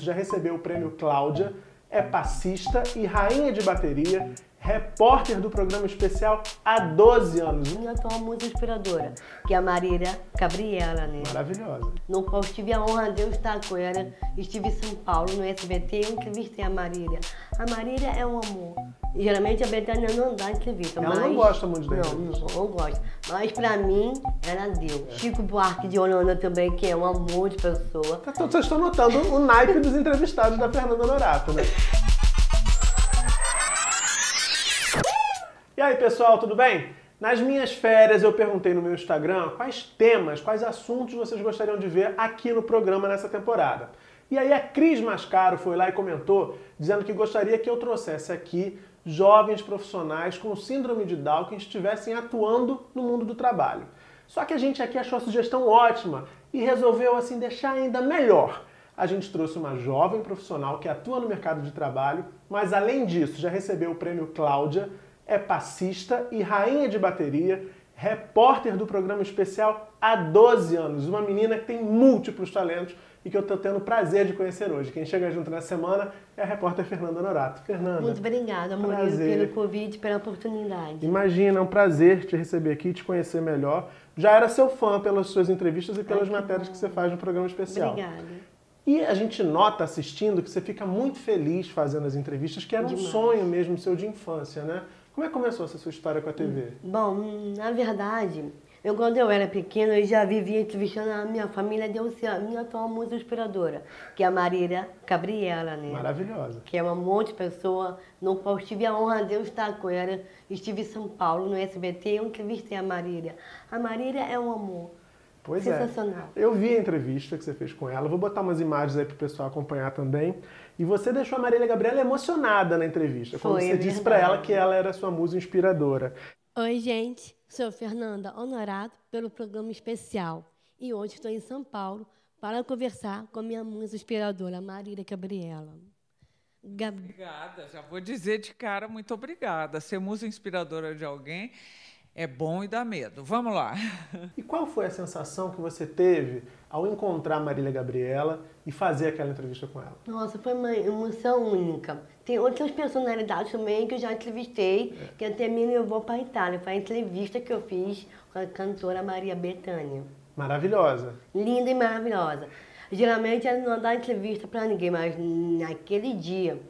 [0.00, 1.52] Já recebeu o prêmio Cláudia,
[1.90, 4.30] é passista e rainha de bateria,
[4.60, 7.72] repórter do programa especial há 12 anos.
[7.72, 9.12] Minha atual musa inspiradora,
[9.46, 11.22] que é a Marília Gabriela, né?
[11.26, 11.90] Maravilhosa.
[12.08, 14.06] No qual tive a honra de eu estar com ela.
[14.36, 17.18] Estive em São Paulo, no SBT, eu entrevistei a Marília.
[17.58, 18.74] A Marília é um amor.
[19.14, 21.00] E, geralmente a Betânia não dá entrevista.
[21.00, 21.18] Ela mas...
[21.18, 22.46] não gosta muito da Não, entrevista.
[22.54, 23.02] não, não gosta.
[23.28, 24.12] Mas pra mim,
[24.46, 25.06] ela deu.
[25.10, 28.18] Chico Buarque de Holanda também, que é um amor de pessoa.
[28.18, 31.62] Tá- Vocês estão notando o naipe dos entrevistados da Fernanda Norato, né?
[35.80, 36.90] E aí, pessoal, tudo bem?
[37.18, 41.88] Nas minhas férias eu perguntei no meu Instagram quais temas, quais assuntos vocês gostariam de
[41.88, 43.88] ver aqui no programa nessa temporada.
[44.30, 48.30] E aí a Cris Mascaro foi lá e comentou dizendo que gostaria que eu trouxesse
[48.30, 53.86] aqui jovens profissionais com síndrome de Down que estivessem atuando no mundo do trabalho.
[54.26, 58.66] Só que a gente aqui achou a sugestão ótima e resolveu assim deixar ainda melhor.
[58.94, 63.40] A gente trouxe uma jovem profissional que atua no mercado de trabalho, mas além disso
[63.40, 64.90] já recebeu o prêmio Cláudia,
[65.30, 67.64] é passista e rainha de bateria,
[67.94, 71.06] repórter do programa especial há 12 anos.
[71.06, 74.72] Uma menina que tem múltiplos talentos e que eu estou tendo o prazer de conhecer
[74.72, 74.90] hoje.
[74.90, 77.62] Quem chega junto na semana é a repórter Fernanda Norato.
[77.62, 78.00] Fernanda.
[78.00, 81.06] Muito obrigada, Murilo, pelo convite, pela oportunidade.
[81.06, 83.88] Imagina, é um prazer te receber aqui, te conhecer melhor.
[84.16, 86.72] Já era seu fã pelas suas entrevistas e pelas que matérias bom.
[86.72, 87.90] que você faz no programa especial.
[87.90, 88.49] Obrigada.
[88.90, 92.84] E a gente nota assistindo que você fica muito feliz fazendo as entrevistas, que era
[92.84, 93.06] um Demais.
[93.06, 94.82] sonho mesmo seu de infância, né?
[95.14, 96.72] Como é que começou essa sua história com a TV?
[96.82, 98.52] Bom, na verdade,
[98.82, 102.62] eu quando eu era pequena, eu já vivia entrevistando a minha família de Oceano, minha
[102.62, 103.84] atual musa inspiradora,
[104.16, 105.92] que é a Marília Gabriela, né?
[105.92, 106.60] Maravilhosa.
[106.64, 109.88] Que é uma monte de pessoa, no qual tive a honra de eu estar com
[109.88, 110.20] ela.
[110.50, 113.36] Estive em São Paulo, no SBT, eu entrevistei a Marília.
[113.70, 114.99] A Marília é um amor.
[115.50, 116.30] Pois Sensacional.
[116.36, 116.44] é.
[116.44, 119.16] Eu vi a entrevista que você fez com ela, vou botar umas imagens aí pro
[119.16, 120.40] pessoal acompanhar também.
[120.78, 124.14] E você deixou a Marília Gabriela emocionada na entrevista, quando Foi, você é disse pra
[124.14, 124.34] verdade.
[124.34, 126.14] ela que ela era sua musa inspiradora.
[126.56, 127.36] Oi, gente.
[127.48, 130.44] Sou Fernanda Honorato pelo programa especial.
[130.78, 132.06] E hoje estou em São Paulo
[132.40, 135.74] para conversar com minha musa inspiradora, Marília Gabriela.
[136.62, 136.96] Gab...
[136.96, 139.80] Obrigada, já vou dizer de cara muito obrigada.
[139.80, 141.50] Ser musa inspiradora de alguém
[142.14, 143.24] é bom e dá medo.
[143.24, 143.74] Vamos lá.
[144.36, 149.08] E qual foi a sensação que você teve ao encontrar a Marília Gabriela e fazer
[149.08, 149.96] aquela entrevista com ela?
[150.06, 152.00] Nossa, foi uma emoção única.
[152.24, 156.58] Tem outras personalidades também que eu já entrevistei, que até me levou para a Itália.
[156.60, 160.02] Foi a entrevista que eu fiz com a cantora Maria Bethânia.
[160.36, 161.14] Maravilhosa.
[161.34, 162.48] Linda e maravilhosa.
[162.90, 166.60] Geralmente ela não dá entrevista para ninguém, mas naquele dia,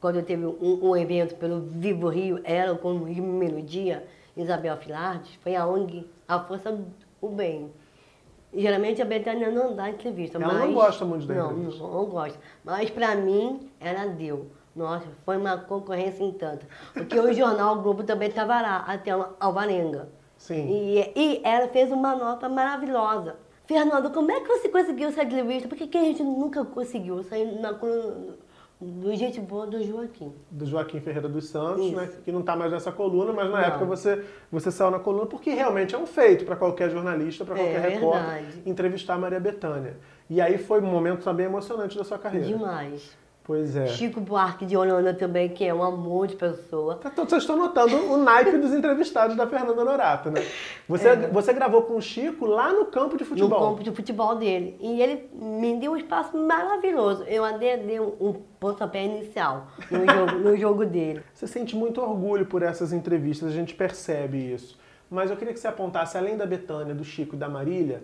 [0.00, 5.34] quando teve um, um evento pelo Vivo Rio, ela com o Rio Melodia, Isabel Filardes,
[5.36, 7.72] foi a ONG A Força do Bem.
[8.52, 10.62] E, geralmente a Betânia não dá entrevista, Ela mas...
[10.62, 11.82] não gosta muito da não, entrevista.
[11.82, 12.38] Não, não gosta.
[12.64, 14.50] Mas para mim, ela deu.
[14.74, 16.66] Nossa, foi uma concorrência em tanto.
[16.92, 19.10] Porque o jornal o Globo também estava lá, até
[19.40, 20.10] Alvarenga.
[20.36, 20.68] Sim.
[20.68, 23.36] E, e ela fez uma nota maravilhosa.
[23.64, 25.66] Fernando, como é que você conseguiu essa entrevista?
[25.66, 28.36] Porque que a gente nunca conseguiu sair na coluna
[28.80, 30.32] do Gente Boa do Joaquim.
[30.50, 31.96] do Joaquim Ferreira dos Santos, Isso.
[31.96, 33.64] né, que não está mais nessa coluna, mas na Não.
[33.68, 34.22] época você,
[34.52, 37.90] você saiu na coluna porque realmente é um feito para qualquer jornalista, para É qualquer
[37.92, 38.62] repórter, verdade.
[38.66, 39.96] entrevistar a Maria Bethânia.
[40.28, 42.46] E aí foi um momento também emocionante da sua carreira.
[42.46, 43.16] Demais.
[43.46, 43.86] Pois é.
[43.86, 46.96] Chico Buarque de Holanda também, que é um amor de pessoa.
[46.96, 50.44] Tá- Vocês estão notando o naipe dos entrevistados da Fernanda Norato, né?
[50.88, 53.26] Você, você gravou com o Chico lá no campo de É.
[53.26, 53.70] no futebol.
[53.70, 54.76] campo de futebol dele.
[54.80, 57.22] E ele me deu um espaço maravilhoso.
[57.22, 61.22] Eu até dei um, um pontapé inicial no jogo, no jogo dele.
[61.32, 64.76] Você sente muito orgulho por essas entrevistas, a gente percebe isso.
[65.08, 68.02] Mas eu queria que você apontasse, além da Betânia, do Chico e da Marília,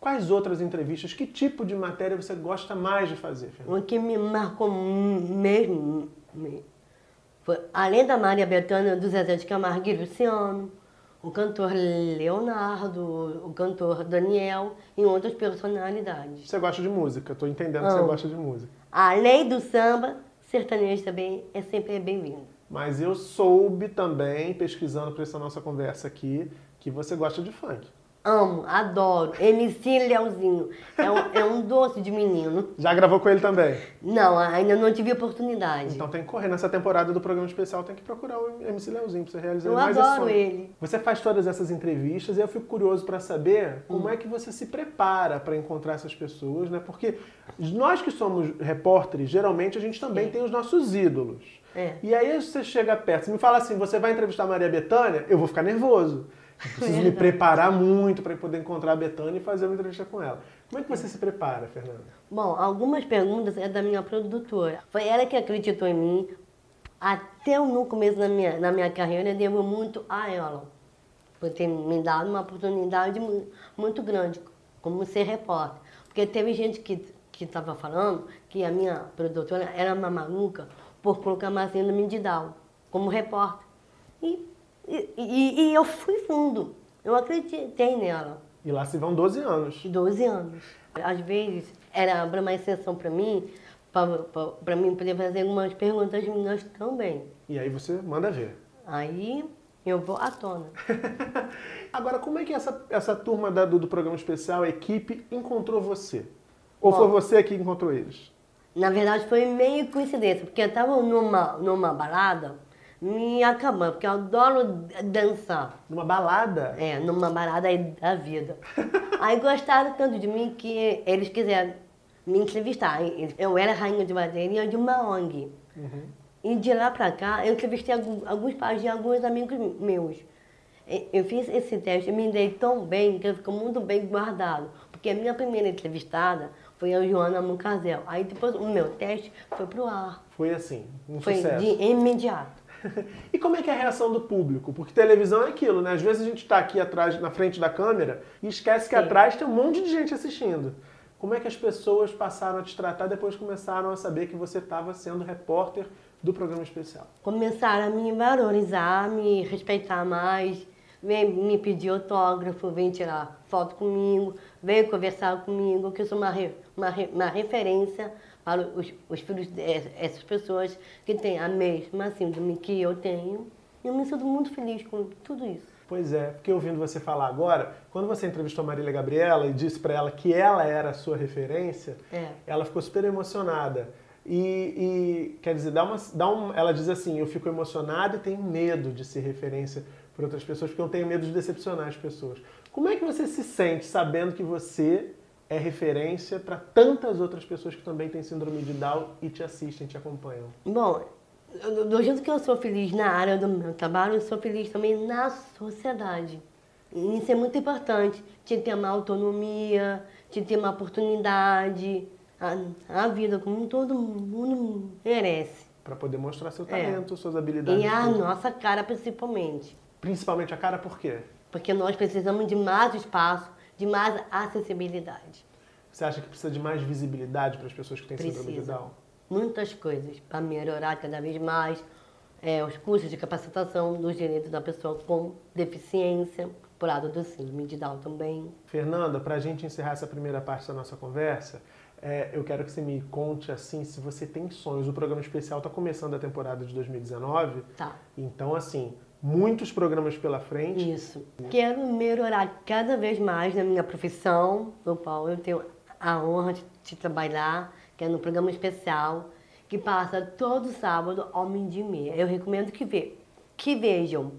[0.00, 3.78] quais outras entrevistas, que tipo de matéria você gosta mais de fazer, Fernanda?
[3.78, 6.64] O que me marcou mesmo, me-
[7.42, 10.70] foi, além da Maria Bethânia, do Zezé de Camargo e Luciano,
[11.22, 16.48] o cantor Leonardo, o cantor Daniel e outras personalidades.
[16.48, 18.72] Você gosta de música, tô entendendo que você gosta de música.
[18.90, 20.16] Além do samba,
[20.50, 22.46] sertanejo também é sempre bem-vindo.
[22.70, 27.86] Mas eu soube também, pesquisando para essa nossa conversa aqui, que você gosta de funk.
[28.22, 29.32] Amo, adoro.
[29.40, 30.68] MC Leozinho.
[30.98, 32.68] É um, é um doce de menino.
[32.76, 33.78] Já gravou com ele também?
[34.02, 35.94] Não, ainda não tive oportunidade.
[35.94, 36.48] Então tem que correr.
[36.48, 39.74] Nessa temporada do programa especial tem que procurar o MC Leozinho pra você realizar Eu
[39.74, 40.70] mais esse adoro ele.
[40.78, 44.10] Você faz todas essas entrevistas e eu fico curioso para saber como Hum.
[44.10, 46.78] é que você se prepara para encontrar essas pessoas, né?
[46.84, 47.18] Porque
[47.58, 50.30] nós que somos repórteres, geralmente a gente também Sim.
[50.32, 51.42] tem os nossos ídolos.
[51.74, 51.94] É.
[52.02, 55.24] E aí você chega perto, você me fala assim, você vai entrevistar a Maria Bethânia,
[55.28, 56.26] eu vou ficar nervoso.
[56.60, 60.40] Preciso me preparar muito para poder encontrar a Betânia e fazer uma entrevista com ela.
[60.68, 62.04] Como é que você se prepara, Fernanda?
[62.30, 64.80] Bom, algumas perguntas é da minha produtora.
[64.90, 66.28] Foi ela que acreditou em mim.
[67.00, 70.64] Até no começo da minha, da minha carreira, eu devo muito a ela.
[71.40, 73.18] Por ter me dado uma oportunidade
[73.74, 74.38] muito grande,
[74.82, 75.80] como ser repórter.
[76.04, 77.02] Porque teve gente que
[77.42, 80.68] estava falando que a minha produtora era uma maluca
[81.00, 82.52] por colocar de Down
[82.90, 83.66] como repórter.
[84.22, 84.46] E,
[85.16, 86.74] e, e eu fui fundo.
[87.04, 88.42] Eu acreditei nela.
[88.64, 89.82] E lá se vão 12 anos.
[89.84, 90.62] 12 anos.
[90.94, 93.48] Às vezes era uma exceção para mim,
[94.64, 97.24] para mim poder fazer algumas perguntas minhas também.
[97.48, 98.56] E aí você manda ver.
[98.86, 99.44] Aí
[99.84, 100.66] eu vou à tona.
[101.92, 105.80] Agora, como é que essa, essa turma da, do, do, programa especial, a equipe, encontrou
[105.80, 106.26] você?
[106.80, 108.32] Ou Bom, foi você que encontrou eles?
[108.74, 112.56] Na verdade, foi meio coincidência, porque eu estava numa, numa balada
[113.00, 115.82] me acabando, porque eu adoro dançar.
[115.88, 116.74] Numa balada?
[116.78, 117.68] É, numa balada
[118.00, 118.58] da vida.
[119.20, 121.72] aí gostaram tanto de mim que eles quiseram
[122.26, 123.00] me entrevistar.
[123.38, 125.50] Eu era rainha de bateria de uma ONG.
[125.76, 126.02] Uhum.
[126.42, 127.94] E de lá pra cá, eu entrevistei
[128.26, 130.16] alguns pais de alguns amigos meus.
[131.12, 134.70] Eu fiz esse teste, eu me dei tão bem que ficou muito bem guardado.
[134.90, 138.02] Porque a minha primeira entrevistada foi a Joana Mucazel.
[138.06, 140.24] Aí depois o meu teste foi pro ar.
[140.30, 141.64] Foi assim, um foi sucesso.
[141.64, 142.59] de imediato.
[143.32, 144.72] e como é que é a reação do público?
[144.72, 145.92] Porque televisão é aquilo, né?
[145.92, 149.02] Às vezes a gente está aqui atrás, na frente da câmera, e esquece que Sim.
[149.02, 150.74] atrás tem um monte de gente assistindo.
[151.18, 154.58] Como é que as pessoas passaram a te tratar depois começaram a saber que você
[154.58, 155.86] estava sendo repórter
[156.22, 157.06] do programa especial?
[157.22, 160.66] Começaram a me valorizar, me respeitar mais,
[161.02, 166.32] vem me pedir autógrafo, vem tirar foto comigo, vem conversar comigo, que eu sou uma,
[166.76, 168.12] uma, uma referência
[168.50, 170.76] para os, os filhos dessas pessoas
[171.06, 173.46] que têm a mesma síndrome que eu tenho.
[173.84, 175.68] Eu me sinto muito feliz com tudo isso.
[175.88, 179.78] Pois é, porque ouvindo você falar agora, quando você entrevistou a Marília Gabriela e disse
[179.78, 182.28] para ela que ela era a sua referência, é.
[182.46, 183.88] ela ficou super emocionada.
[184.26, 188.20] E, e, quer dizer, dá uma, dá um, ela diz assim: eu fico emocionada e
[188.20, 191.96] tenho medo de ser referência para outras pessoas, porque eu tenho medo de decepcionar as
[191.96, 192.40] pessoas.
[192.70, 195.12] Como é que você se sente sabendo que você
[195.50, 199.84] é referência para tantas outras pessoas que também têm síndrome de Down e te assistem,
[199.84, 200.46] te acompanham?
[200.64, 201.04] Bom,
[201.88, 205.06] do jeito que eu sou feliz na área do meu trabalho, eu sou feliz também
[205.08, 206.40] na sociedade.
[206.92, 212.06] E isso é muito importante, de ter uma autonomia, de ter uma oportunidade,
[212.40, 212.56] a,
[212.88, 215.66] a vida como todo mundo merece.
[215.82, 216.68] Para poder mostrar seu é.
[216.68, 217.16] talento, é.
[217.16, 217.82] suas habilidades.
[217.82, 219.76] E a nossa cara principalmente.
[220.00, 221.18] Principalmente a cara por quê?
[221.50, 223.50] Porque nós precisamos de mais espaço
[223.80, 225.42] de mais acessibilidade.
[225.90, 228.42] Você acha que precisa de mais visibilidade para as pessoas que têm precisa.
[228.42, 228.90] síndrome de Down?
[229.30, 231.82] Muitas coisas para melhorar cada vez mais
[232.42, 237.66] é, os cursos de capacitação dos direitos da pessoa com deficiência, por lado do síndrome
[237.66, 238.54] de Down também.
[238.66, 241.62] Fernanda, para a gente encerrar essa primeira parte da nossa conversa,
[242.02, 244.88] é, eu quero que você me conte assim se você tem sonhos.
[244.88, 247.62] O programa especial está começando a temporada de 2019.
[247.78, 247.96] Tá.
[248.16, 250.92] Então, assim, muitos programas pela frente.
[250.92, 251.24] Isso.
[251.50, 255.62] Quero melhorar cada vez mais na minha profissão, no qual eu tenho
[255.98, 259.30] a honra de, trabalhar, que é no programa especial,
[259.68, 262.16] que passa todo sábado ao meio-dia meia.
[262.16, 263.18] Eu recomendo que, ve
[263.56, 264.32] que vejam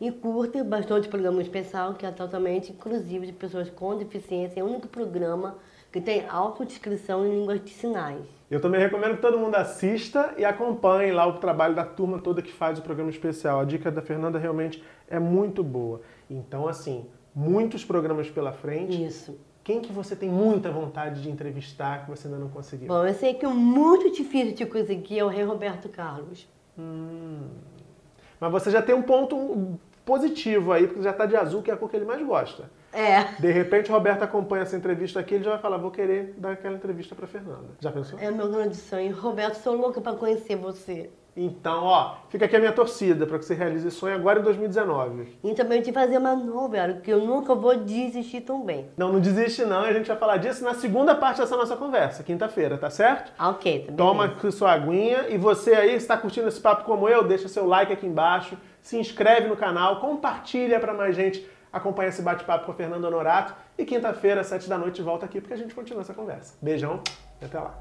[0.00, 4.60] e curtem bastante o programa especial, que é totalmente inclusivo de pessoas com deficiência.
[4.60, 5.56] É o único programa
[5.92, 8.24] que tem autodescrição em línguas de sinais.
[8.50, 12.40] Eu também recomendo que todo mundo assista e acompanhe lá o trabalho da turma toda
[12.40, 13.60] que faz o programa especial.
[13.60, 16.00] A dica da Fernanda realmente é muito boa.
[16.30, 19.04] Então, assim, muitos programas pela frente.
[19.04, 19.38] Isso.
[19.64, 22.86] Quem que você tem muita vontade de entrevistar que você ainda não conseguiu?
[22.86, 26.48] Bom, eu sei que o muito difícil de conseguir é o rei Roberto Carlos.
[26.78, 27.48] Hum.
[28.38, 31.74] Mas você já tem um ponto positivo aí, porque já está de azul, que é
[31.74, 32.70] a cor que ele mais gosta.
[32.96, 33.38] É.
[33.38, 36.76] De repente, Roberto acompanha essa entrevista aqui, ele já vai falar, vou querer dar aquela
[36.76, 37.76] entrevista para Fernanda.
[37.78, 38.18] Já pensou?
[38.18, 39.14] É meu grande sonho.
[39.14, 41.10] Roberto, sou louca para conhecer você.
[41.36, 44.42] Então, ó, fica aqui a minha torcida para que você realize esse sonho agora em
[44.42, 45.36] 2019.
[45.44, 48.86] E também de fazer uma novela, que eu nunca vou desistir também.
[48.96, 52.22] Não, não desiste não, a gente vai falar disso na segunda parte dessa nossa conversa,
[52.22, 53.30] quinta-feira, tá certo?
[53.38, 57.48] Ok, tá Toma sua aguinha e você aí está curtindo esse papo como eu, deixa
[57.48, 62.66] seu like aqui embaixo, se inscreve no canal, compartilha para mais gente acompanha esse bate-papo
[62.66, 65.74] com o Fernando Honorato e quinta-feira, às sete da noite, volta aqui porque a gente
[65.74, 66.54] continua essa conversa.
[66.60, 67.02] Beijão
[67.40, 67.74] e até lá.